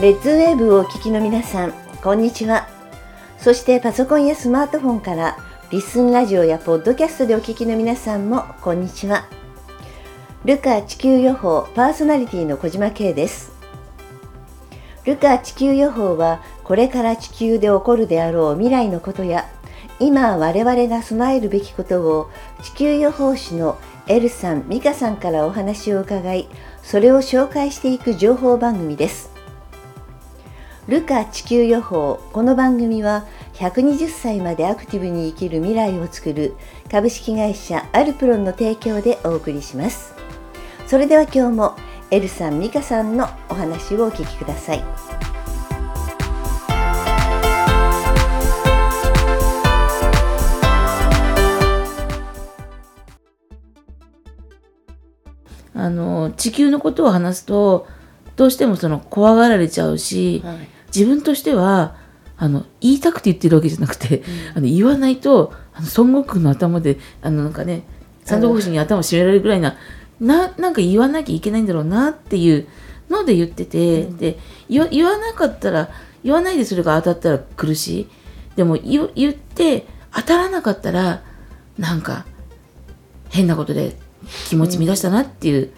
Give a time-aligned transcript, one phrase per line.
[0.00, 2.66] レッズウェーブをお聞きの皆さん、こんにちは。
[3.36, 5.36] そしてパソコンやスマートフォンから
[5.70, 9.28] リッスンラジオやポッドキャストでお聞きの皆さんもこんにちは。
[10.46, 13.52] ルカ地球予報パーソナリティの小島慶です。
[15.04, 19.50] ルカ地球予報はこれから地球で起こるであろう未来のことや
[19.98, 22.30] 今我々が備えるべきことを
[22.62, 23.76] 地球予報士の
[24.06, 26.48] エルさん、ミカさんからお話を伺い、
[26.82, 29.38] それを紹介していく情報番組です。
[30.90, 32.20] ルカ地球予報。
[32.32, 36.56] この番組は120歳までアクティブに生きる未来を作る
[36.90, 40.16] 株式会社アルプロンの提供でお送りします。
[40.88, 41.76] それでは今日も
[42.10, 44.82] エルさんミカさんのお話をお聞きください。
[55.72, 57.86] あの地球のことを話すと
[58.34, 61.96] どうしてもその怖がられちゃうし、はい自分としては
[62.36, 64.24] あの言いたくて言ってるわけじゃなくて、うん、
[64.56, 67.82] あの言わないとあの孫悟空の頭であのなんかね
[68.24, 69.76] 三度越しに頭を締められるぐらいな
[70.20, 72.66] ななんか言わなきゃいけないんだろうなっていう
[73.10, 75.90] ので言ってて、うん、で言わなかったら
[76.24, 78.08] 言わないでそれが当たったら苦しい
[78.56, 81.22] でも言って当たらなかったら
[81.78, 82.26] なんか
[83.28, 83.96] 変なことで
[84.48, 85.72] 気持ち乱したなっていう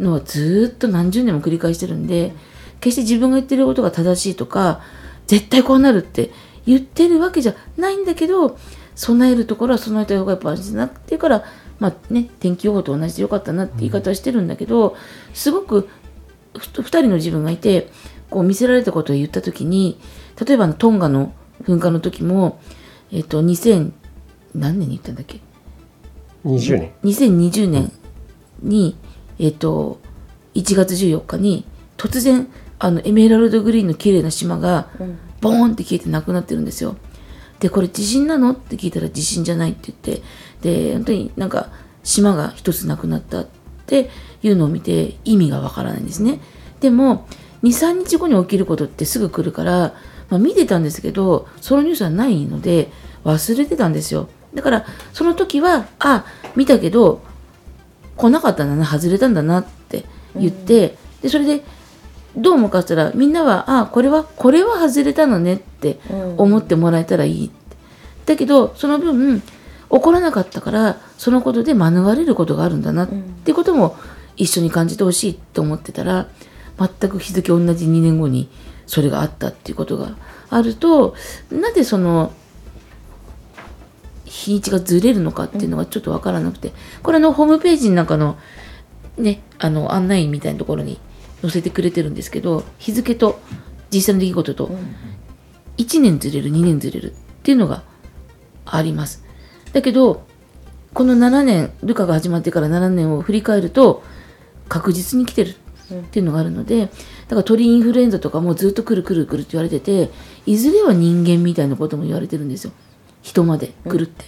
[0.00, 2.28] のはずっと何十年も繰り返してるんで。
[2.28, 4.80] うん決して自分が言ってることが正しいとか
[5.26, 6.30] 絶対こうなるって
[6.66, 8.58] 言ってるわけじゃないんだけど
[8.94, 11.44] 備えるところは備えた方がやっぱ安心だなっていうから
[11.78, 14.96] まあね天気予報と同じでよかったなって言い方はしてるんだけど
[15.34, 15.88] すごく
[16.54, 17.88] 2人の自分がいて
[18.30, 20.00] こう見せられたことを言った時に
[20.44, 22.60] 例えばトンガの噴火の時も
[23.10, 23.92] えっ、と2000
[24.54, 25.40] 何年に言ったんだっけ
[26.44, 26.92] ？20年。
[27.04, 27.92] 2020年
[28.62, 28.96] に、
[29.38, 30.00] えっ、と
[30.54, 31.64] 1月14日に
[31.96, 34.88] 突然あのエメラルドグリーンの綺麗な島が
[35.40, 36.96] ボーンって消えてなくなってるんですよ。
[37.60, 40.22] でこれ地震なのって聞いたら地震じゃないって言って
[40.62, 41.70] で本当になんか
[42.04, 43.48] 島が一つなくなったっ
[43.86, 44.10] て
[44.42, 46.40] いうのを見て意味がわからないんですね。
[46.80, 47.26] でも
[47.64, 49.94] 23日後に起きることってすぐ来るから、
[50.30, 52.92] まあ、見てたんですけどそのニュースはないので
[53.24, 54.28] 忘れてたんですよ。
[54.54, 56.24] だからその時はあ
[56.54, 57.22] 見たけど
[58.16, 60.04] 来なかったんだな外れたんだなって
[60.36, 61.64] 言って、でそれで
[62.36, 65.98] どう思うかしたらみんなはあこれはこれは外れたのねって
[66.36, 67.46] 思ってもらえたらいい。
[67.46, 73.96] って、だけどその分起こらなかったからそのことで免れることがあるんだなっていうことも
[74.36, 76.28] 一緒に感じてほしいと思ってたら
[76.78, 78.48] 全く日付同じ2年後に
[78.86, 80.16] それがあったっていうことが
[80.50, 81.14] あると
[81.50, 82.32] なぜその
[84.24, 86.72] 日にちがずれるのかっていうのがちょっと分からなくて
[87.02, 88.38] これのホームページの中の
[89.16, 91.00] ねあの案内みたいなところに
[91.42, 93.40] 載せてくれてるんですけど日付と
[93.90, 94.70] 実際の出来事と
[95.76, 97.82] 1年ずれる2年ずれるっていうのが
[98.66, 99.24] あります。
[99.72, 100.26] だけど
[100.94, 104.02] この7年ルカが始まってから7年を振り返ると
[104.68, 105.54] 確実に来てる
[105.94, 106.88] っていうのがあるのでだ
[107.30, 110.10] から鳥インフルエンザとかもずっと来る来る来るって言われてて
[110.46, 112.72] いずれは人間みたいなことも言われてるんですよ。
[113.22, 114.24] 人まで来るって、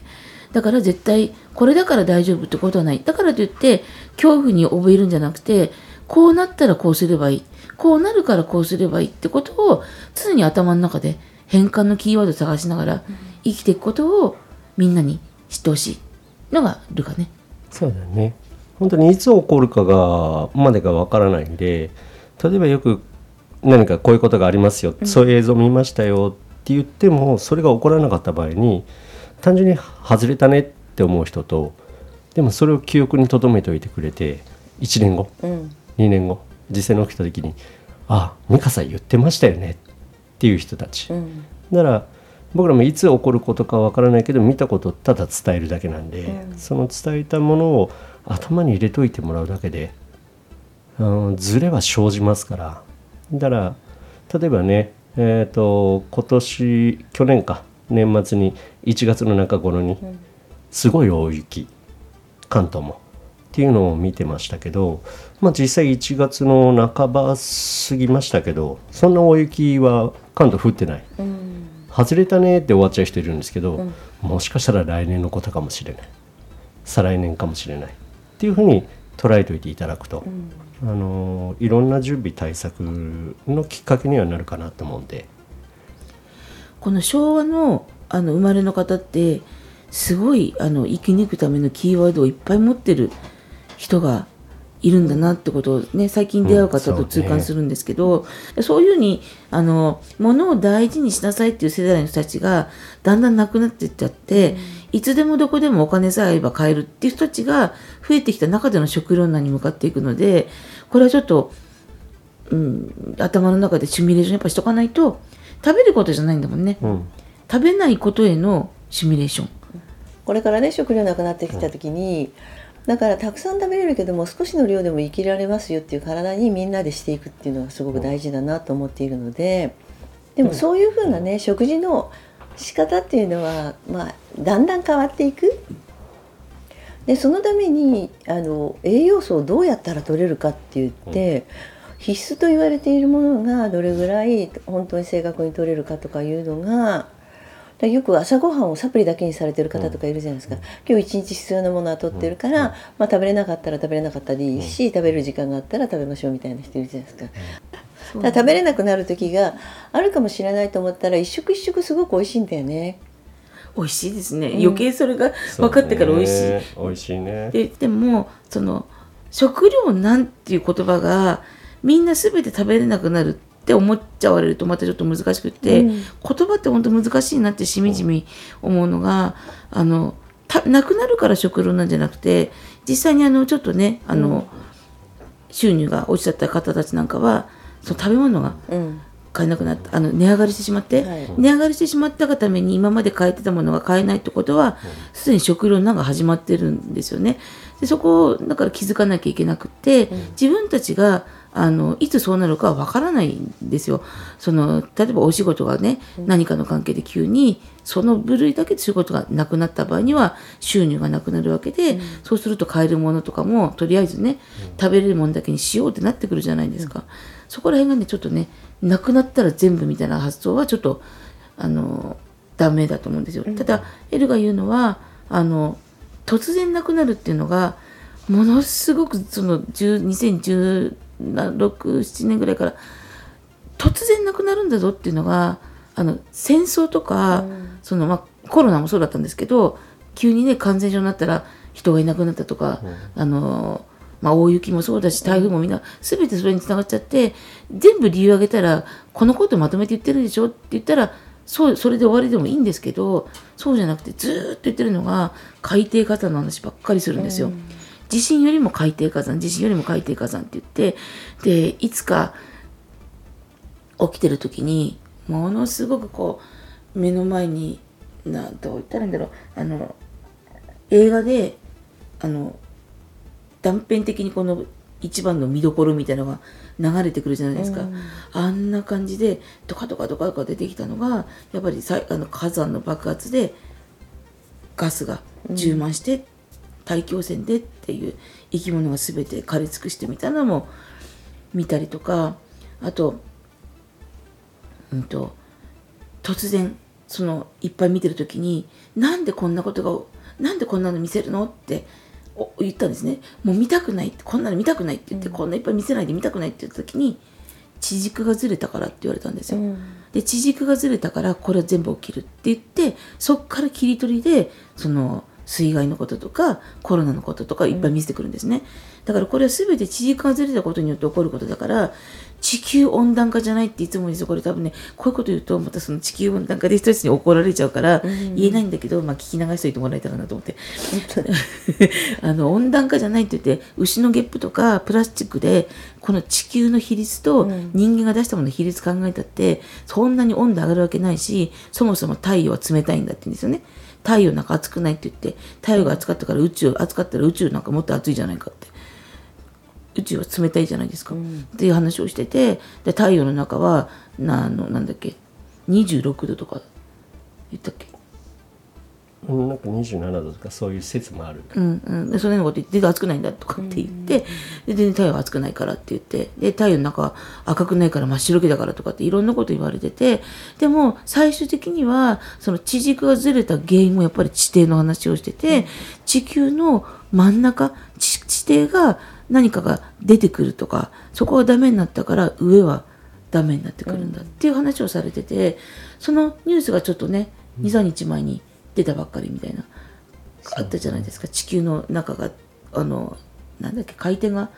[0.53, 3.03] だから絶対これだから大丈夫ってことはない。
[3.05, 3.83] だからといって
[4.17, 5.73] 恐怖に怯えるんじゃなくて
[6.11, 7.45] こうなったらこうすればいい。
[7.77, 9.85] こうなるからこうすればいいってことを
[10.15, 11.17] 常に頭の中で
[11.47, 13.03] 変換のキーワードを探しながら
[13.45, 14.37] 生きていくことを
[14.77, 15.99] みんなに知ってほしい
[16.53, 17.29] のがルカね。
[17.71, 18.35] そうだね。
[18.81, 21.91] 本当にいつ起こるかがまでがわからないんで
[22.43, 23.01] 例えばよく
[23.63, 28.85] 何かこういうことがありますよ、うん、そういう映像見ましたよって言ってもそれが起こらなかった場合に
[29.43, 30.65] 単純に外れたねっ
[30.97, 31.75] て思う人と
[32.35, 34.41] でもそれを記憶に留めておいてくれて
[34.81, 36.41] 1年後、うん2年後
[36.71, 37.55] 実際に起きた時に
[38.09, 39.77] 「あ美香さん言ってましたよね」っ
[40.39, 42.07] ていう人たち、うん、だから
[42.55, 47.91] 僕らもいつ起こることかわからないけど見たことをただ伝えるだけなんで、うん、その伝えたものを
[48.25, 49.93] 頭に入れといてもらうだけで、
[50.99, 52.83] うん、ズレは生じますから。
[53.33, 53.75] だから
[54.41, 58.55] 例えばねえっ、ー、と今年去年か年末に
[58.85, 59.99] 1月の中頃に
[60.71, 61.69] すごい大雪
[62.49, 63.01] 関東も
[63.51, 65.03] っていうのを見てましたけど
[65.41, 76.03] まあ、実際1月の半ば過ぎましたけどそんな大雪は関東降ってない、うん、外れたねって終わっちゃう人いるんですけど、うん、もしかしたら来年のことかもしれない。
[76.85, 77.91] 再来年かもしれない。
[77.91, 77.93] っ
[78.39, 78.87] ていうふうに
[79.17, 80.25] 捉えておいていただくと、
[80.83, 82.81] うん、あのいろんな準備対策
[83.47, 85.27] のきっかけにはなるかなと思うんで。
[86.81, 89.41] この昭和のあの生まれの方って
[89.91, 93.11] すごいあの生き抜くためのキーワードをいっぱい持ってる
[93.81, 94.27] 人が
[94.83, 102.69] いるんだなってことをね最近出会う方と痛感するんですけど、うん、そう、ね,、いうふうにあの物を大事にしなさいっていう世代の人たちが
[103.03, 104.59] だんだんなくなっていっちゃって、うん、
[104.93, 107.75] いつでもどこでもお金さえあれば買えるっていう人たちが
[108.07, 110.49] 増えてきた中での食糧難に向かっていくので
[110.91, 111.53] これはちょっと、
[112.51, 115.21] うん、頭の中でシミュレーションやっぱしとかないと
[115.65, 117.09] 食べることじゃないんだもんね、うん、
[117.51, 119.49] 食べないことへのシミュレーション。
[120.25, 122.31] これからね食料なくなってきた時に、
[122.87, 129.75] だからたくさん食べれるけども少しの量でも生きられますよっていう体にみんなでしていくっていうのがすごく大事だなと思っているので
[130.35, 132.11] でもそういうふうなね食事の
[132.57, 135.59] 仕方っていうのは、まあ、だんだん変わっていく。
[137.07, 141.47] でそのためにあの栄養素をどうやったら取れるかって言って、
[141.99, 147.09] 必須と言われているものがどれぐらい本当に正確に取れるかとかいうのが
[147.87, 150.57] よく朝ごはんをサプリだけにされてる方とかいるじゃないですか、
[150.89, 157.31] 今日一日必要なものは取ってるから、まあ、食べれなかったら食べれなかったでいいし、食べる時間があったら食べましょうみたいな人いるじゃないですか。
[158.21, 159.55] だ食べれなくなる時が
[159.93, 162.99] あるかもしれないと思ったら一食一食すごく美味しいんだよね。
[163.77, 166.43] 美味しいですね、うん、余計それが分かってから美味しい。
[166.43, 167.51] ね、美味しいね。
[167.51, 168.87] ででもその
[169.31, 171.43] 食料なんていう言葉が
[171.85, 173.39] みんな全て食べれなくなる
[173.71, 178.27] って思っちゃわれるとまたちょっと難しくて、うん、言葉って本当難しいなってしみじみ
[178.63, 179.37] 思うのが
[179.71, 180.17] あの
[180.67, 182.51] なくなるから食料なんじゃなくて
[182.89, 184.45] 実際にあのちょっとねあの、うん、
[185.53, 187.49] 収入が落ちちゃった方たちなんかは
[187.83, 188.55] その食べ物が
[189.33, 194.79] 買えなくなったあの値上がりしてしまって、はい、値上がりしてしまったがために今まで買えてたものが買えないってことは
[195.13, 197.39] すでに食料難が始まってるんですよね。
[197.81, 204.03] でそこをだから気づかなきゃいけなくて、自分たちがあのいつそうなるかはわからないんですよ。
[204.39, 214.39] その例えばお仕事がね、何かの関係で急にその部類だけで仕事がなくなった場合には収入がなくなるわけで、うん、そうすると買えるものとかもとりあえずね、
[214.81, 217.05] 食べれるものだけにしようってなってくるじゃないですか。
[217.49, 218.49] そこら辺がねちょっとね
[218.81, 221.03] なくなったら全部みたいな発想はちょっと
[221.57, 222.17] あの
[222.57, 223.45] ダメだと思うんですよ。
[223.57, 223.83] ただ
[224.13, 224.99] エルが言うのは
[225.29, 225.79] あの
[226.27, 227.77] 突然なくなるっていうのが
[228.29, 232.75] ものすごくその2016、7年ぐらいから
[233.79, 235.59] 突然なくなるんだぞっていうのが
[235.95, 239.79] あの戦争とか、うん、そのまあ、コロナもそうだったんですけど
[240.15, 242.87] 急にね感染症になったら人がいなくなったとか、う
[243.19, 243.85] ん、あの
[244.21, 247.35] まあ、大雪もそうだし台風もみんな全てそれにつながっちゃって
[247.75, 248.85] 全部理由挙げたら
[249.15, 250.49] このことまとめて言ってるでしょ？
[250.49, 251.15] って言ったら
[251.47, 255.33] そうそれで終わりでもいいんですけどそうじゃなくてずっと言ってるのが
[255.63, 257.49] 海底火山の話ばっかりするんですよ。
[257.49, 257.63] うん、
[258.11, 260.97] 地震よりも海底火山地震よりも海底火山って言って
[261.43, 262.35] でいつか
[263.99, 266.41] 起きてる時にものすごくこ
[266.95, 267.81] う目の前に
[268.27, 269.95] 何と言ったらいいんだろうあの
[270.91, 271.57] 映画で
[272.19, 272.57] あの
[273.63, 274.65] 断片的にこの
[275.01, 276.41] 一番の見どころみたいなのが
[276.79, 277.95] 流れてくるじゃないですか、うん、
[278.33, 283.55] あんな感じでドカドカドカドカ出てきたのがやっぱりさあの火山の爆発で
[284.77, 286.23] ガスが充満して、うん、
[286.85, 288.15] 大気汚染でっていう
[288.51, 290.69] 生き物が全て枯れ尽くしてみたいなのも
[291.55, 292.37] 見たりとか
[292.83, 293.21] あと,、
[294.93, 295.35] うんと、
[296.23, 300.05] 突然そのいっぱい見てる時になんでこんなことが
[300.39, 301.85] なんでこんなの見せるのって
[302.59, 303.19] 言ったんですね。
[303.45, 307.19] もう見たくないこんなの見たくないって言って、うん、こんないっぱい見せないで見たくないって言った時に
[307.81, 309.79] 地軸がずれたからって言われたんですよ、うん、
[310.13, 318.63] で地軸がずれたからこれは全部起きるって言ってそっから切り取りでその水害のこととかコロナのこととかいっぱい見せてくるんですね、うん、
[319.05, 321.93] だからこれは全て地軸がずれたことによって起こることだから
[322.41, 330.55] 地球温暖化じゃないっていつも言うんですよこれ多分ねこういうこと言うとまたその地球温暖化で人たちに怒られちゃうから言えないんだけど、まあ、聞き流しといてもらえたらなと思って
[332.23, 335.69] あの温暖化じゃないって言って牛のゲップとかプラスチックで
[336.01, 343.63] この地球の比率と人間が出したものの比率考えたってそんなに温度上がるわけないしそもそも太陽は冷たいんだって言うんですよね。
[344.03, 348.69] 太陽なんか暑くないって言って太陽が暑かったから宇宙暑かったら宇宙なんかもっと暑いじゃないかって。
[349.97, 353.89] 宇宙は冷たいじゃないですか、うん、っていう話をしててで太陽の中は
[354.21, 355.17] なあのなんだっけ
[355.69, 356.63] 26度とか
[357.51, 357.90] 言ったっけ？
[359.29, 361.43] なんか27度とかそういう説もある。
[361.55, 362.11] うんうん。
[362.11, 364.25] で、そのようなこと言って、全然熱くないんだとかって言って、で、
[364.69, 370.23] 全然太陽は熱くないからって言って、で、太陽の中は赤くないから真っ白けだからとかっていろんなこと言われてて、
[370.59, 375.67] でも最終的には、その地軸がずれた原因もやっぱり地底の話をしてて、
[376.07, 378.99] 地球の真ん中、地底が
[379.31, 382.85] 何かが出てくるとかそこがダメになったから上は
[383.31, 385.57] ダメになってくるんだっていう話をされてて
[386.01, 388.43] そのニュースがちょっとね23日前に
[388.75, 389.65] 出たばっかりみたいな。
[390.57, 391.29] あったじゃないですか。
[391.29, 392.31] 地球の中が
[392.73, 393.17] あの
[393.61, 394.51] なんだっけ回転が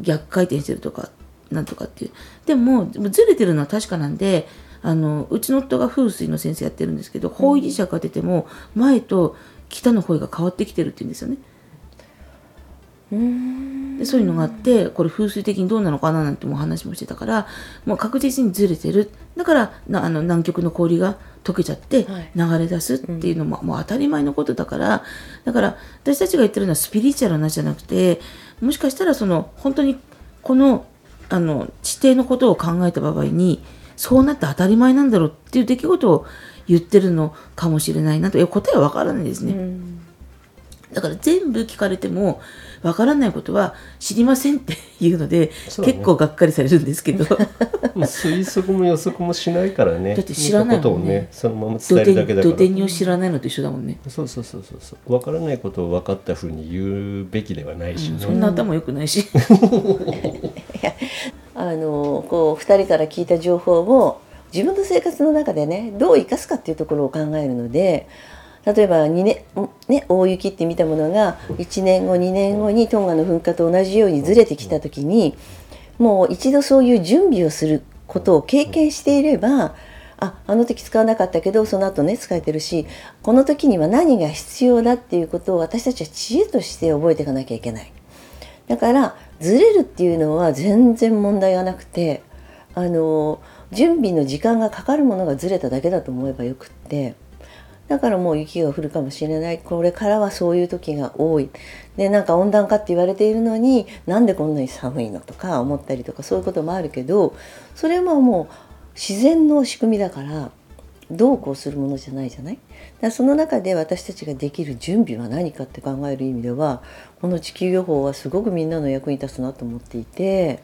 [0.00, 1.10] 逆回転してるとか
[1.50, 2.10] なんとかっていう。
[2.46, 4.46] でもずれてるのは確かなんで
[4.82, 9.36] あのうちの夫が風水の先生やってるんですけど方位磁石当てても前と
[9.70, 11.38] 北の方位が変わってきてるって言うんですよね。
[13.10, 17.46] でそういうのがあってこれ風水的にどうなのかななんても話もしてたから
[17.86, 19.10] もう確実にずれてる。
[19.36, 25.02] だからなあの南極の氷が溶けちゃって流れ出すっていうのも,、もう当たり前のことだから。
[25.44, 28.20] だから私たちが言ってるのはスピリチュアルなじゃなくて
[28.60, 29.98] もしかしたらその本当に
[30.42, 30.86] この
[31.28, 33.62] あの地底のことを考えた場合に
[33.96, 36.26] そうなって当たり前なんだろうっていう出来事を
[36.66, 38.38] 言ってるのかもしれないなと。
[38.38, 39.93] いや答えは分からないですね。
[40.92, 42.40] だから全部聞かれても
[42.82, 45.50] わからないことは知りませんっていうので、ね、
[45.84, 47.24] 結構がっかりされるんですけど。
[47.94, 50.14] 推測も予測もしないからね。
[50.14, 52.52] だって知らないもんね、ね、そのまま伝えるだけだから。
[52.52, 53.98] 土手にを知らないのと一緒だもんね。
[54.08, 55.10] そうそうそうそうそう。
[55.10, 58.16] 分からないことを分かったふうに言うべきではないし、ね。
[58.16, 59.26] うん、そんな頭良くないし。
[61.56, 64.20] あのこう2人から聞いた情報を
[64.52, 68.08] 自分の生活の中でねどう生かすかっていうところを考えるので
[68.64, 69.44] 例えば2年、
[69.88, 75.36] ね、大雪って見たものが1年後2年後にトンガの噴火と同じようにずれてきた時に
[75.98, 79.74] もう一度そういう準備をすることを経験していれば
[80.18, 82.86] ああの時使わなかったけどその後ね使えてるし
[83.22, 87.92] この時には何が必要だっていうことを私たちは知恵として覚えていかなきゃいけない。
[88.66, 92.22] だからずれるっていうのは全然問題がなくて
[92.74, 93.40] あの
[93.72, 97.14] 準備の時間がかかるものがずれただけだと思えばよくって
[97.88, 101.50] だからもう雪が降るかもしれないこれからはそういう時が多い
[101.96, 107.36] でなんか温暖化って言われているのになんでこんなに寒いのとか思ったりとかそういうこともあるけど
[107.74, 108.54] それはもう
[108.94, 110.50] 自然の仕組みだから
[111.10, 112.58] どうこうするものじゃないじゃない？
[113.02, 116.82] だその中で私たちができる準備は何かって考える意味では
[117.20, 120.60] この地球予報はすごくみんなの役に立つなと思っていて。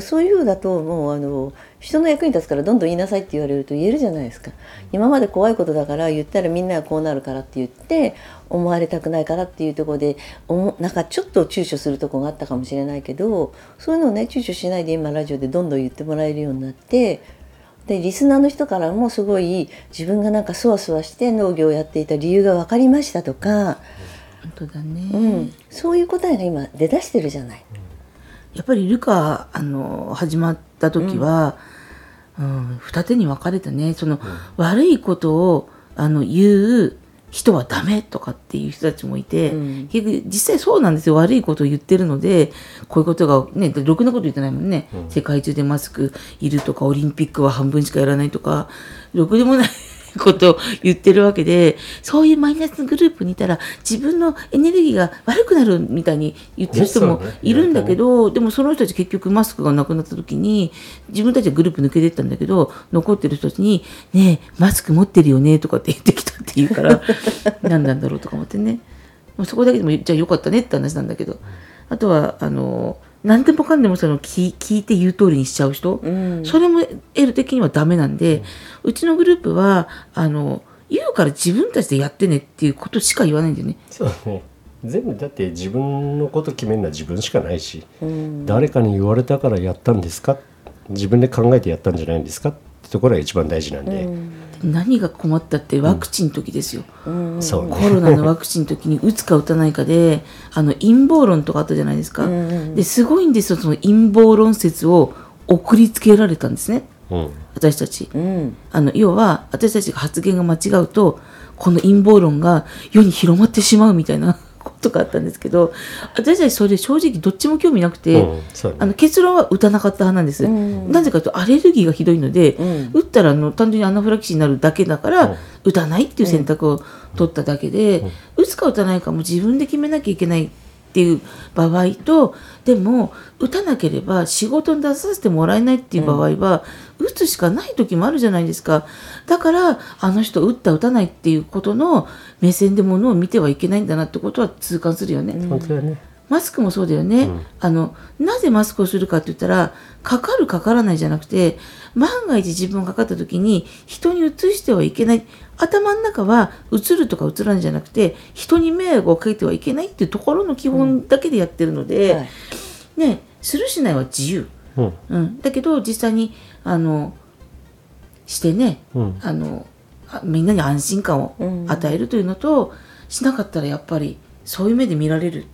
[0.00, 4.52] そういうふうだともうあの人の役に立つからどんどん言いなさいって言われると言えるじゃないですか。
[4.92, 8.14] 今まで怖いことだから言ったらみんながこうなるからって言って
[8.48, 10.16] 思われたくないからっていうところで
[10.78, 17.22] なんかちょっと躊躇するとこがあったかもしれないけどそういうのをね躊躇しないで今ラジオでどんどん言ってもらえるようになって
[17.86, 23.78] でリスナーの人からもすごい自分がなんかそわそわして農業をやっていた理由が分かりましたとか
[24.42, 27.64] 本当だね、うん、そういう答えが今出だしてるじゃない。
[28.54, 31.56] やっぱりルカあの始まった時は、
[32.38, 34.20] うん、うん、二手に分かれたねその、うん、
[34.56, 36.96] 悪いことをあの言う
[37.30, 41.14] 人はダメとかっていう人たちもいて、うん、結局実際そうなんですよ。
[41.14, 42.52] 悪いことを言ってるので
[42.88, 48.68] こういうことがねろくなこと言ってないもんね、世界中でマスクいるとかオリンピックは半分しかやらないとか
[49.14, 49.68] ろくでもない
[50.18, 60.72] ことを言ってるわけで、そういうマイナスグループにいたら自分のエネルギーが悪くなるみたいに言ってる人もいるんだけど、でもその人たち結局マスクがなくなった時に、
[61.08, 67.00] 自分たちはグループ抜けてったんだけど、残ってる人たちに、ねえ、マスク持ってるよねとかって言ってきたって言うから、
[67.62, 68.80] 何なんだろうとか思ってね。
[69.44, 71.38] そこだけでも、じゃあよかったねって話なんだけど、
[71.88, 76.80] あとは、あの、何でもかんでもその聞聞いて言う通りにしちゃう人、うん、それも
[77.14, 78.42] 得る的にはダメなんで、
[78.82, 83.76] うん、うちのグループはあの言うから自分たちでやってねっていうことしか言わないんだよね。
[83.90, 84.42] そうね。
[84.84, 90.38] 全部だって自分のこと決めるのは自分しかないし、うん、誰かに言われたからやったんですか？
[90.88, 92.48] 自分で考えてやったんじゃないんですか？
[92.48, 94.08] ってところが一番大事なんで。
[94.64, 97.40] 何が困ったってワクチンの時ですよ、うん。
[97.40, 100.22] ね、コロナのワクチンの時に打つか打たないかで
[100.52, 105.14] あの陰謀論とかあったじゃないですか、うんうん、ですごいんですよその陰謀論説を
[105.48, 111.20] 送りつけられたんですね、うん、私たち、うん、あの要は私たちが発言が間違うと
[111.56, 114.34] この陰謀論が世に広まってしまうみたいな。
[114.34, 114.40] こ
[114.70, 115.72] とがあったんですけど
[116.14, 118.42] 私たちそれ正直どっちも興味なくて、うんね、
[118.78, 126.82] あの結論は打たなかった派なんです、うん、なぜかというとアレルギーがひどいので、うん、打ったらあの単純にアナフィラキシーになるだけだから、打たないっていう選択を
[127.16, 128.02] 取っただけで、
[128.36, 130.50] 打つか打たないかも自分で決めなきゃいけない
[130.92, 131.20] っていう
[131.54, 132.34] 場合と
[132.66, 136.62] でも打たなければ仕事に出させてもらえないっていう場合は、
[136.98, 138.86] 打つしかない時もあるじゃないですか。
[139.26, 142.06] だからあの人打った打たないっていうことの
[142.40, 145.34] 目線でものを見てはいけないんだなってことは痛感するよね。
[145.48, 146.12] 本当ね。
[146.28, 151.58] マスクもそうだよね、うん、あのなぜマスクをするかって言ったらかかるかからないじゃなくて
[151.94, 155.24] 万が一自分がかかった時に人にうつしてはいけない。
[155.58, 162.18] 頭の中はうつるとかうつらないじゃなくて人に迷惑をかけてはいけないっていうところの基本だけでやってるので、うん。
[162.18, 162.28] はい、
[162.96, 167.14] ねするしないは自由、うん、うん、だけど実際にあの
[168.26, 169.66] してね、うん、あの
[170.22, 171.36] みんなに安心感を
[171.68, 172.74] 与えるというのと、
[173.08, 175.46] しなかったらやっぱりそういう目で見られるっ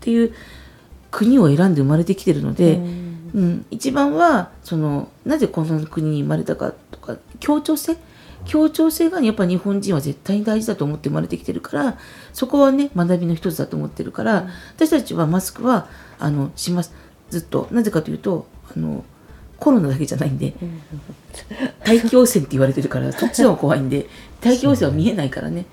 [0.00, 0.34] ていう
[1.10, 3.09] 国を選んで生まれてきてるので、うん、
[3.70, 7.96] 一番はそのなぜこの国に生まれたかとか協調性？
[8.46, 11.98] 協調性がやっぱ日本人は絶対に大事だと思って生まれてきてるから
[12.32, 16.94] そこはね学びの一つだと思ってるから、うん、私たちはマスクはあのします。
[17.28, 19.04] ずっとなぜかというとあの
[19.58, 20.54] コロナだけじゃないんで、
[21.84, 24.06] 大気汚染って言われてるからそっちの方が怖いんで
[24.40, 25.66] 大気汚染は見えないからね。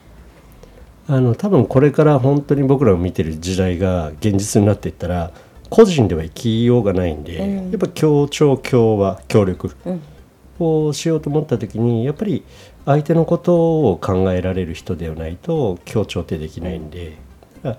[1.08, 5.32] あの多分これから本当に僕らが見てる時代が現実になっていったら
[5.70, 9.72] 個人では生きようがないんで、うん、やっぱ協調協和協力
[10.60, 12.44] をしようと思った時にやっぱり
[12.86, 17.18] 相手のことを考えられる人ではないと協調ってできないんで、
[17.64, 17.76] うん、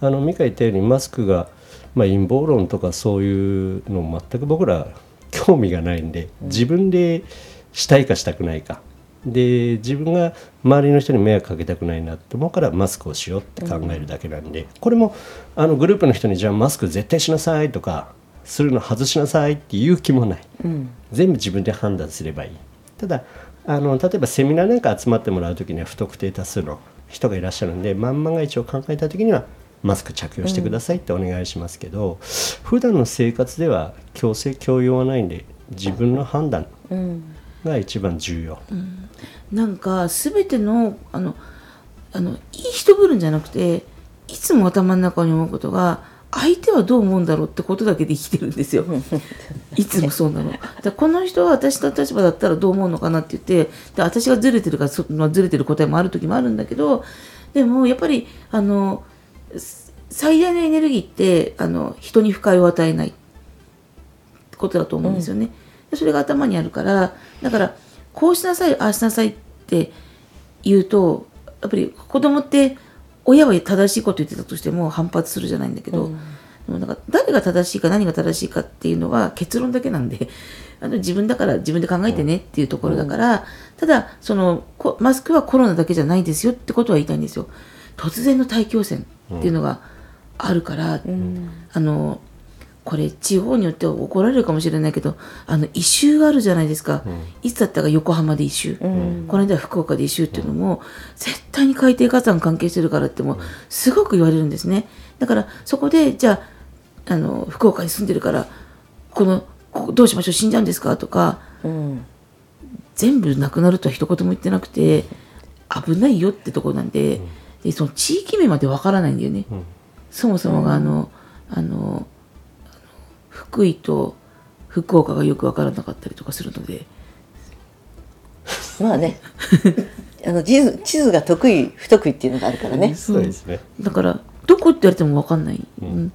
[0.00, 1.48] あの美香言ったようにマスクが、
[1.94, 4.88] まあ、陰謀論とかそういうの全く僕ら
[5.30, 7.24] 興味がないんで自分で
[7.72, 8.80] したいかしたくないか。
[9.26, 15.14] で自分が周りの人に迷惑かけたくないなって思うからマスクをしようって考えるだけなんで、これも
[15.56, 18.12] あのグループの人にじゃあマスク絶対しなさいとか
[18.44, 22.50] するの外しなさいっていう気もない、うん、全部自分で判断すればいい。
[22.98, 23.24] ただ
[23.66, 26.78] あの例えばセミナーなんか集まってもらう時には不特定多数の
[27.08, 29.44] 人がいらっしゃるんでまんまが一を考えた時には
[29.82, 32.16] マスク着用してくださいってお願いしますけど、うん、
[32.62, 36.66] 普段の生活では強制強要はないんで自分の判断
[37.64, 38.58] が一番重要。
[38.70, 39.08] うん
[39.52, 41.36] なんか全てのあの
[42.12, 43.84] あのいい人ぶるんじゃなくて
[44.26, 48.84] いつも頭の中に思うことが相手はどう思うんだろうってことだけで生きてるんですよ。
[49.76, 50.52] いつもそうなの。
[50.82, 57.04] だこの人は私の立場だったらどう思うのかなって言ってで私がずれてるからそ、まあ、ずれてる答えもある時もあるんだけど
[57.52, 59.04] でもやっぱりあの
[60.10, 63.12] 最大のエネルギーってあの人に不快を与えない
[64.56, 65.46] ことだと思うんですよね。
[65.46, 65.52] うん、
[65.96, 67.74] それが頭にあるからだから
[68.12, 69.34] こうしなさいああしなさいっ
[69.66, 69.92] て
[70.62, 71.26] 言うと
[71.62, 72.76] やっぱり子供って
[73.24, 76.10] 親は正しいこと言ってたとしても反発するじゃないんだけど、
[76.68, 80.28] うん、なんか誰が正しいか何が正しいかっていうのは結論だけなんで
[80.80, 83.40] あの自分だから自分で考えてねっていうところだから、うん、
[83.78, 84.64] ただその
[85.00, 87.48] マスクはコロナだけじゃないですよってことは言いたいんですよ。
[87.96, 89.80] 突然の大気汚染っていうのが
[90.36, 92.20] あるから、うん、あの
[92.84, 95.16] これ地方によっては怒られるかもしれないけど
[95.46, 100.82] あの異臭があるじゃないですか、うん、いつだったか横浜で異臭、うん、この間は福岡で異臭っていうのも、
[101.16, 103.38] 絶対に海底火山関係してるからっても
[103.70, 104.86] すごく言われるんですね。
[105.18, 106.42] だからそこでじゃ
[107.08, 108.46] ああの福岡に住んでるから
[109.12, 110.32] このこどうしましょう？
[110.32, 110.96] 死んじゃうんですか？
[110.98, 112.04] とか、うん、
[112.96, 115.04] 全部なくなるとは一言も言ってなくて
[115.70, 117.20] 危ないよってとこなんで,、
[117.62, 119.46] でその地域名までわからないんだよね、
[120.10, 121.10] そもそもがあの、
[121.50, 122.06] あの
[123.34, 124.14] 福井と
[124.68, 126.86] 福岡がよく分からなかったりとかするので。
[128.80, 129.20] まあね。
[130.26, 132.94] あの地図地図が得意不得意っていうのがあるからね。
[132.94, 133.60] そうですね。
[133.80, 136.12] だからどこって言われても分かんない、うん、うん、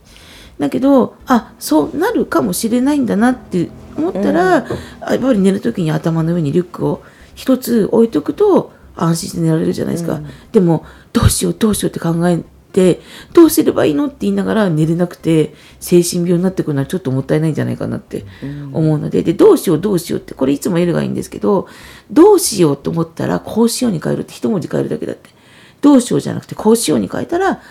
[0.57, 4.67] だけどあそうなるかもしれないんだなって思ったら、うん、
[5.11, 7.03] やっぱり寝る時に頭の上にリュックを
[7.35, 12.41] 一つ置いとくと安心して寝られるじゃないですか、うん、でもどうしようどうしようって考え
[12.79, 13.01] て
[13.33, 18.25] どうすればいいのって言いながら寝れなくて精神病になってくるのはちょっともったいないんじゃないかなって
[18.73, 21.67] 思うのででどうしようどうしようってこれいつも L がいいんですけど
[22.11, 25.29] どうしようと思ったらこうしように変えるって一文字変えるだけだって。
[25.81, 27.61] どうしようじゃなくてこうしように変えたら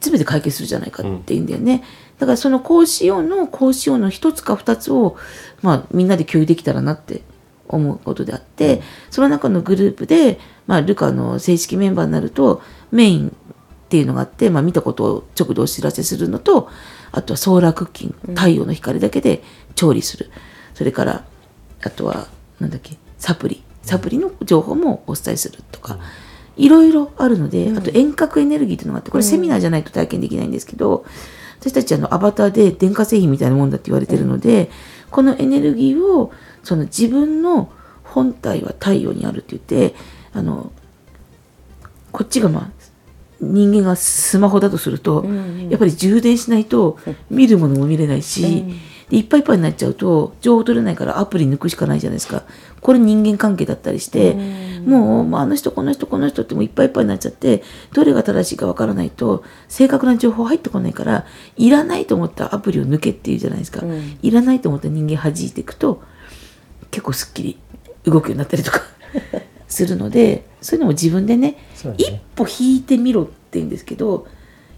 [0.00, 1.82] 全て解決するじゃないかって言うんだよね。
[2.18, 5.16] だからそのこうしようのこうしようの一つか二つを、
[5.62, 7.22] まあ、みんなで共有できたらなって
[7.66, 12.62] 思うことであって、その中のグループで、まあ、ルカの正式メンバーになると
[12.92, 13.36] メイン
[13.94, 16.68] っていうのがあって、まあ、見たことを直でお知らせするのと
[17.12, 19.44] あとはソーラークッキング太陽の光だけで
[19.76, 20.30] 調理する、
[20.74, 21.24] それから
[21.84, 22.26] あとは
[22.58, 23.62] なんだっけサプリ。
[23.82, 26.00] サプリの情報もお伝えするとか、
[26.56, 31.04] いろいろあるので、あと遠隔エネルギーっていうのがあってこれセミナーじゃないと体験できないんですけど、
[31.60, 34.70] 私たちあのアバターで電化製品みたいなもんだって言われてるので、
[35.10, 36.32] このエネルギーを
[36.64, 37.70] その自分の
[38.02, 39.94] 本体は太陽にあるって言って
[40.32, 40.72] あの
[42.10, 42.83] こっちがまあ
[43.52, 46.98] 人間がスマホだとすると、うんうん、やっぱり充電しないと
[47.30, 48.68] 見るものも見れないし、うん、
[49.08, 52.44] でいっぱいいっぱいになっちゃうと情報取れないからアプリ抜くしかないじゃないですか。
[52.80, 57.62] これ人間関係だったりして、うん、もう、まあ、あの人この人この人ってもいっぱいいっぱいになっちゃって
[57.94, 61.24] どれが正しいかわからないと正確な情報入ってこないから
[61.56, 66.02] いらないと思ったアプリを抜けっていうじゃないですか、うん、いらないと思った人間弾いていくと
[66.90, 67.58] 結構すっきり
[68.04, 68.82] 動くようになったりとか
[69.68, 71.52] するのでそういうのも自分でね、
[71.84, 74.26] ね、一歩引いてみろって言うんですけど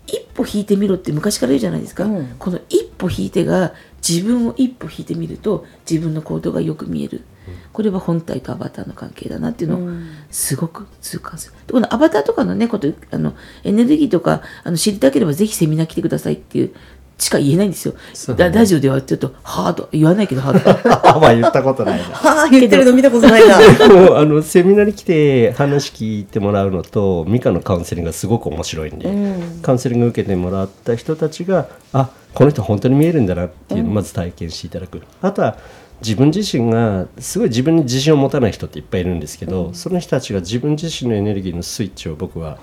[0.06, 3.74] 一歩引いてみろって昔から言うじゃないですか、うん、この一歩引いてが
[4.06, 16.74] 自分を一歩引いてみると自分の行動がよく見える、うん、これは本体とアバターの関係だなっていうのをすごく痛感する、うん、このアバターとかのねことあのエネルギーとかあの知りたければぜひセミナー来てくださいっていう
[17.18, 17.94] しか言えないんですよ。
[18.36, 20.50] ララジオではちょっと、はーと言わないけど、は。
[21.14, 22.04] あまあ言ったことないな。
[22.12, 23.56] はあ言ってるの見たことないな。
[24.18, 29.08] あのセミナーに来て話聞いてもらうのとミカのカウンセリングがすごく面白いんで、
[29.62, 35.56] カウンセリング受けてもらった人たちがあこの人本当に見えるんだなっていうのをまず体験していただく、あとは
[36.02, 42.58] 自分自身がすごい自分に自信を持たない人っていっぱいいるんですけど、その人たちが自分自身のエネルギーのスイッチを僕は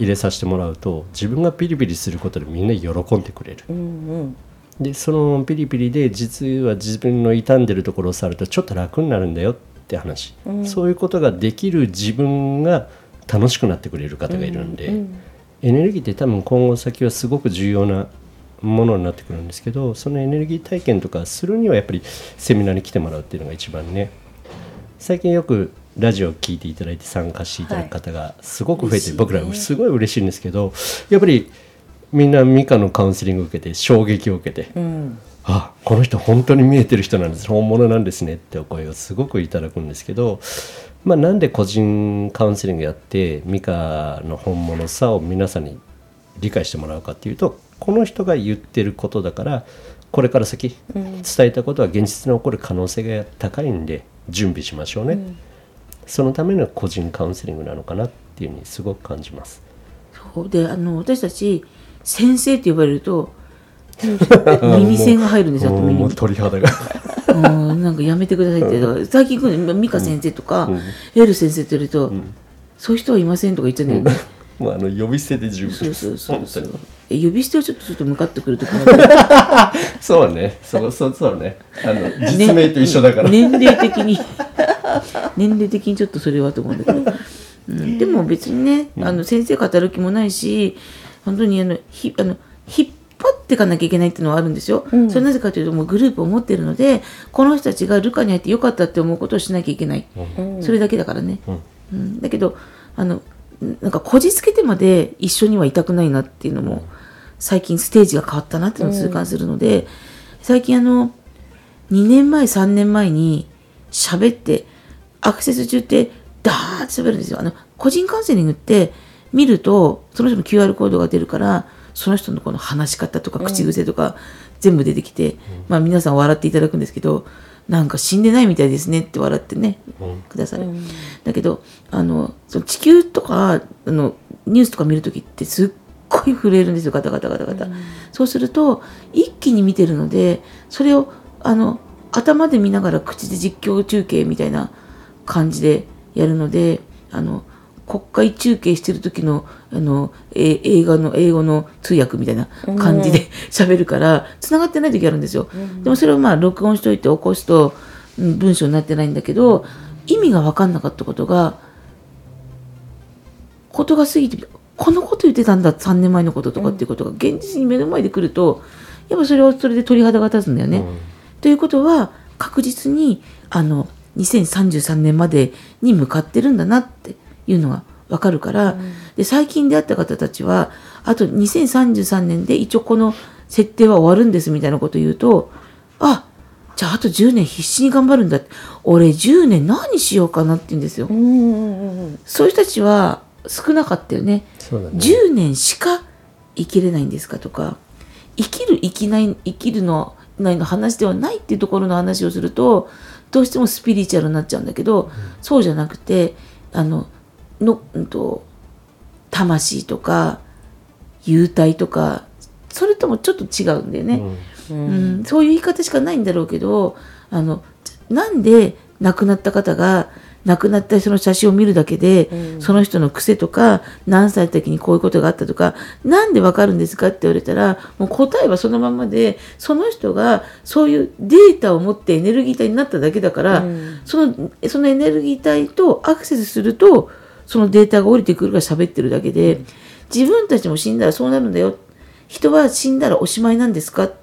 [0.00, 3.64] 入れさせてもらうと自分がピリピリすることでみんな喜んでくれる。
[4.80, 10.34] でそのピリピリで実は自分の傷んでるところを触るとちょっと楽になるんだよって話、
[10.64, 12.88] そういうことができる自分が
[13.30, 15.04] 楽しくなってくれる方がいるんで、
[15.62, 18.08] エネルギーって多分今後先はすごく重要な
[18.62, 24.10] ものになってくるんですけどそのエネルギー体験とかするにはやっぱりセミナーに来てもらうっていうのが一番ね。
[24.98, 30.72] 最近よくラジオを聞いていただいて参加していただく方がすごく増えて、僕らすごい嬉しいんですけど
[31.08, 31.50] やっぱり
[32.12, 34.70] みんなミカのカウンセリングを受けて衝撃を受けて、
[35.44, 40.40] あこの人本当に見えてる人なんです本物なんですねってお声をすごくいただくんですけど、
[41.04, 45.78] まあ、なんで個人カウンセリングやってミカの本物さを皆さんに
[46.40, 49.64] 理解してもらうかっていうとこの人が言ってることだから
[50.10, 55.18] これから先伝えたことは現実に起こる可能性が高いんで準備しましょうね、
[56.10, 59.62] そのための個人カウンセリングなのかなっていうふうにすごく感じます。
[60.34, 60.48] そう。
[60.48, 61.64] であの私たち
[62.02, 63.32] 先生って呼ばれると
[64.02, 66.68] 耳栓が入るんですよもうに鳥肌が。
[67.32, 69.04] なんかやめてくださいって。
[69.04, 70.68] 最近来るの美香先生とか、
[71.14, 72.12] エル先生って言われると、
[72.76, 74.22] そういう人はいませんとか言っちゃうんだよね、
[74.58, 75.74] もうあの呼び捨てで十分。
[75.74, 76.64] そうそうそうそう。
[77.08, 81.56] 呼び捨てはちょっとちょっと向かってくるところが そうね、そうそうそうね。
[81.84, 83.30] あの実名と一緒だから。
[83.30, 84.18] 年齢的に
[85.36, 87.12] 年齢的にちょっとそれはと思うんだけど、
[87.68, 90.76] うん、でも別にねあの先生語る気もないし
[91.24, 100.06] 本当にあのひあの引っ張っていかなきゃいけないっていうのはあるんですよ、それなぜかというともうグループを持ってるのでこの人たちがルカに入ってよかったって思うことをしなきゃいけない、
[100.60, 101.38] それだけだからね、
[101.92, 102.20] うん。
[102.20, 102.56] だけど
[102.96, 103.20] あの
[103.80, 106.84] なんかこじつけてまで一緒にはいたくないなっていうのも
[107.38, 109.86] 最近ステージが変わったなっていうのを痛感するので、
[110.40, 111.12] 最近あの
[111.90, 113.46] 2年前3年前に
[113.90, 114.64] 喋って
[115.20, 116.10] アクセス中って
[116.42, 117.40] ダーッて喋るんですよ。
[117.40, 118.92] あの個人カウンセリングって
[119.32, 124.16] 見るとその人の QR コードが出るからその人のこの話し方とか口癖とか
[124.60, 125.36] 全部出てきて、
[125.68, 127.26] まあ皆さん笑っていただくんですけど
[127.68, 129.78] なんか死んでないみたいですねって笑ってね、
[130.28, 130.66] くださる、
[131.24, 135.70] だけどあのその地球とかあのニュースとか見るときってすっ
[136.08, 136.92] ごい震えるんですよ。
[136.92, 137.68] ガタガタガタガタ、
[138.12, 141.80] そうすると一気に見てるのでそれをあの
[142.12, 144.70] 頭で見ながら口で実況中継みたいな
[145.30, 146.80] 感じでやるので
[147.12, 147.44] あの
[147.86, 155.48] 国会中継してる時のあのえ映画の英語の通訳みたいな感じで 喋るから繋がってない時あるんですよ、
[155.82, 157.90] でもそれをまあ録音しといて起こすと、うん
[158.20, 159.64] 文章になってないんだけど
[160.06, 161.58] 意味が分かんなかったことが
[163.70, 168.62] ことが過ぎてこのこと言ってたんだ3年前のこととかっていうことが現実に目の前で来ると
[169.08, 170.84] やっぱそれはそれで鳥肌が立つんだよね。
[171.40, 177.14] ということは確実にあの2033年までに向かってるんだなって
[177.46, 178.76] いうのがわかるから、
[179.16, 180.70] で最近出会った方たちは
[181.04, 183.14] あと2033年で一応この
[183.48, 185.50] 設定は終わるんですみたいなことを言うと
[185.98, 186.26] あ
[186.76, 188.50] じゃああと10年必死に頑張るんだって
[188.84, 191.08] 俺10年何しようかなって言うんですよ。
[192.24, 194.44] そういう人たちは少なかったよね。
[194.58, 194.98] そうだね。
[194.98, 196.02] 10年しか
[196.56, 197.76] 生きれないんですかとか
[198.36, 202.88] 生きる生きない生きるのないの話ではないっていうところの話をすると
[203.30, 206.34] どうしてもスピリチュアルになっちゃうんだけど、そうじゃなくて
[206.72, 207.06] あの
[207.60, 208.44] の、うん、と
[209.30, 210.40] 魂とか
[211.22, 212.24] 幽体とか
[212.70, 214.22] それともちょっと違うんだよね。
[214.70, 216.96] うん、そういう言い方しかないんだろうけど
[217.30, 217.64] あの
[218.08, 220.08] なんで亡くなった方が
[220.44, 225.74] 亡くなった人の写真を見るだけで、その人の癖とか何歳の時にこういうことがあったとか
[226.04, 233.64] なんでわかるんですかって言われたらもう答えはそのままでその人がそういうデータを持ってエネルギー体になっただけだから、
[234.04, 237.10] そのそのエネルギー体とアクセスすると
[237.46, 239.60] そのデータが降りてくるから喋ってるだけで
[240.14, 241.76] 自分たちも死んだらそうなるんだよ。
[242.28, 244.04] 人は死んだらおしまいなんですか？
[244.04, 244.14] って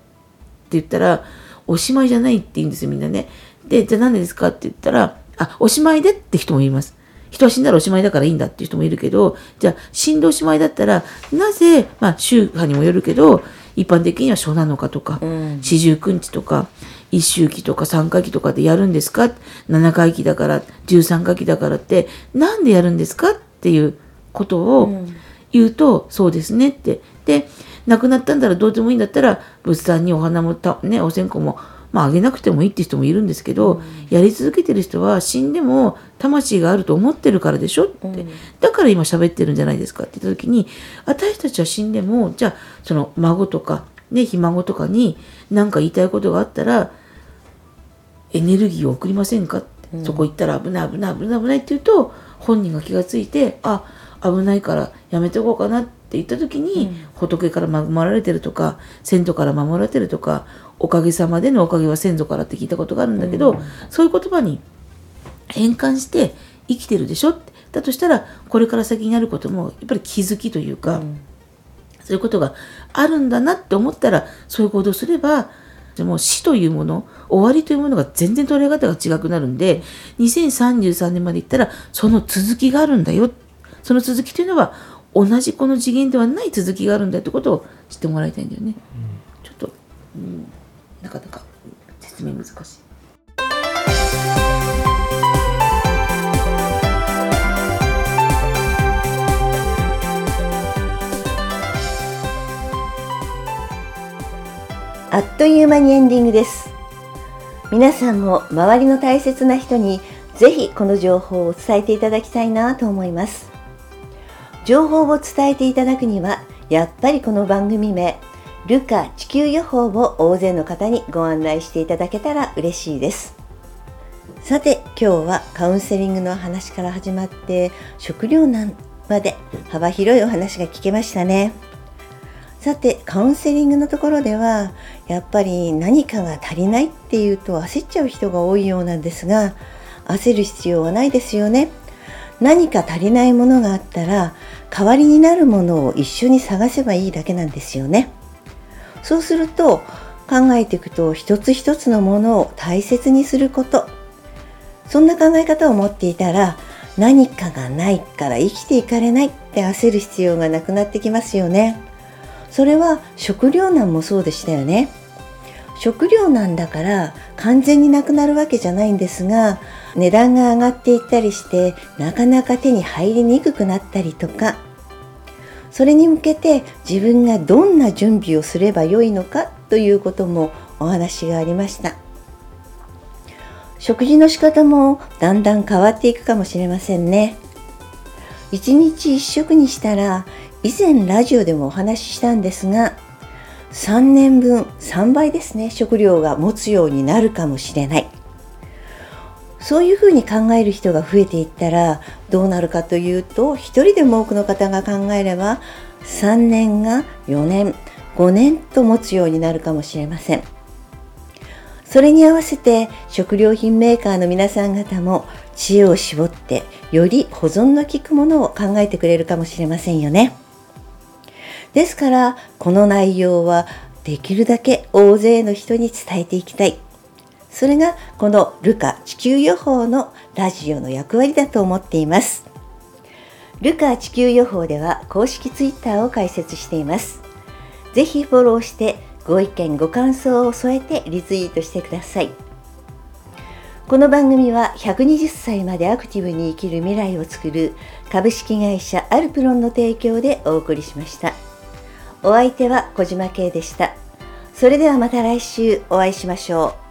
[0.71, 1.25] 言ったら、
[1.67, 3.27] おしまいじゃないって言うんですよ、みんなね。
[3.67, 4.47] で、じゃあ何でですか？
[4.47, 6.95] って言ったら、あ、おしまいでって人も言います。
[7.29, 13.43] 人は死んだらおしまいだからいいんだっていう人もいるけど、じゃあ死んでおしまいだったら、なぜ、まあ宗派にもよるけど、
[13.75, 15.19] 一般的には初なのかとか、
[15.61, 16.67] 四十九日とか、
[17.11, 19.29] 一周期とか三回忌とかでやるんですか？
[19.69, 23.97] 七回忌だから、十三回忌だからって、なんでやるんですかっていう
[24.33, 25.05] ことを
[25.51, 27.01] 言うと、そうですねって。
[27.25, 27.49] で、
[27.85, 31.57] 亡くなったんだらどうでもいいんだったら仏壇にお花もた、ね、お線香も
[31.91, 40.67] まあ、あげなくてもいいって人もいるんですけど、うん、やり続けてる人は死んでも魂があると思ってるからでしょって、うん、だから今喋ってるんじゃないですかって言った時に
[41.05, 45.17] 私たちは死んでもじゃあその孫とか、ね、ひ孫とかに
[45.49, 46.91] 何か言いたいことがあったら
[48.33, 53.83] エネルギーを送りませんかって、うん、そこ行ったら危ない危ない危ない危ないって言うと本人が気がついてあ
[54.21, 60.45] 危ないからやめておこうかなって言った時に、仏から守られてるとか先祖から守られてるとか
[60.79, 64.61] おかげさまでのおかげは先祖からって聞いたことがあるんだけど、うん、そういう言葉に
[65.47, 66.33] 変換して
[66.67, 67.57] 生きてるでしょって。
[67.71, 71.19] だとしたらこれから先になることもやっぱり気づきというか、うん、
[72.03, 72.53] そういうことが
[72.93, 75.49] あるんだなって思ったらそういう行動すれば
[75.99, 79.81] もう死というもの終わりというものが全然捉え方が違くなるんで
[80.19, 83.31] 2033年までいったらその続きがあるんだよ。
[83.83, 84.73] その続きというのは
[85.17, 88.67] 同じこの次元ではない続きがあるんだってことを知ってもらいたいんだよね。
[88.67, 89.71] うん、ちょっと、
[90.15, 90.45] うん
[91.01, 91.41] なかなか
[91.99, 92.53] 説明難しい。
[105.09, 106.69] あっという間にエンディングです
[107.71, 109.99] 皆さんも周りの大切な人に
[110.35, 113.56] ぜひこの情報を伝えていただきたいなと思います
[114.67, 118.19] 情報を伝えていただくにはやっぱりこの番組名
[118.67, 123.37] ルカ地球予報を大勢の方にご案内していただけたら嬉しいです。
[124.41, 128.75] さて今日はカウンセリングの話から始まって食糧難
[129.07, 129.37] まで
[129.69, 131.53] 幅広いお話が聞けましたね。
[132.59, 134.73] さてカウンセリングのところでは
[135.07, 139.55] やっぱり何かが足りないっていうと焦っちゃう人が多いようなんですが
[140.07, 141.69] 焦る必要はないですよね。
[142.39, 144.33] 何か足りないものがあったら
[144.69, 148.09] 代わりになるものを一緒に探せばいいだけなんですよね。
[149.03, 149.81] そうすると
[150.29, 153.87] 考えていくと一つ一つのものを大切にすること。
[154.87, 156.57] そんな考え方を持っていたら
[156.97, 161.79] 何かがないから生きていかれないって焦る必要がなくなってきますよね。
[162.49, 164.89] それは食糧難もそうでしたよね。
[165.79, 169.59] 食糧難だから完全になくなるわけじゃないんですが
[169.97, 174.55] 値段が上がっていったりしてなかなか手に入りにくくなったりとか。
[175.69, 181.95] それに向けて自分がどんな準備をすればよいのかということもお話がありました。
[183.77, 187.35] 食事の仕方もだんだん変わっていくかもしれませんね。
[188.51, 190.25] 一日一食にしたら
[190.63, 192.93] 以前ラジオでもお話ししたんですが
[193.71, 198.16] 3年分3倍ですね食料が持つようになるかもしれない。
[199.59, 205.59] そういうふうに考える人が増えていったらどうなるかというと一人でも多くの方が考えれば
[206.03, 207.75] 3年が4年
[208.15, 210.43] 5年と持つようになるかもしれません。
[211.85, 220.33] それに合わせて食料品メーカーの皆さん方も知恵を絞ってより保存の効くものを考えてくれるかもしれませんよね。
[221.73, 223.67] ですからこの内容は
[224.03, 226.77] できるだけ大勢の人に伝えていきたい。
[227.57, 232.45] それがこのルカ地球予報のラジオの役割だと思っています。
[233.61, 237.19] ルカ地球予報では公式ツイッターを開設しています。
[237.95, 242.29] ぜひフォローしてご意見ご感想を添えてリツイートしてください。
[243.87, 247.73] この番組は120歳までアクティブに生きる未来を作る
[248.11, 251.33] 株式会社アルプロンの提供でお送りしました。
[252.21, 253.95] お相手は小島慶でした。
[254.53, 256.86] それではまた来週お会いしましょう。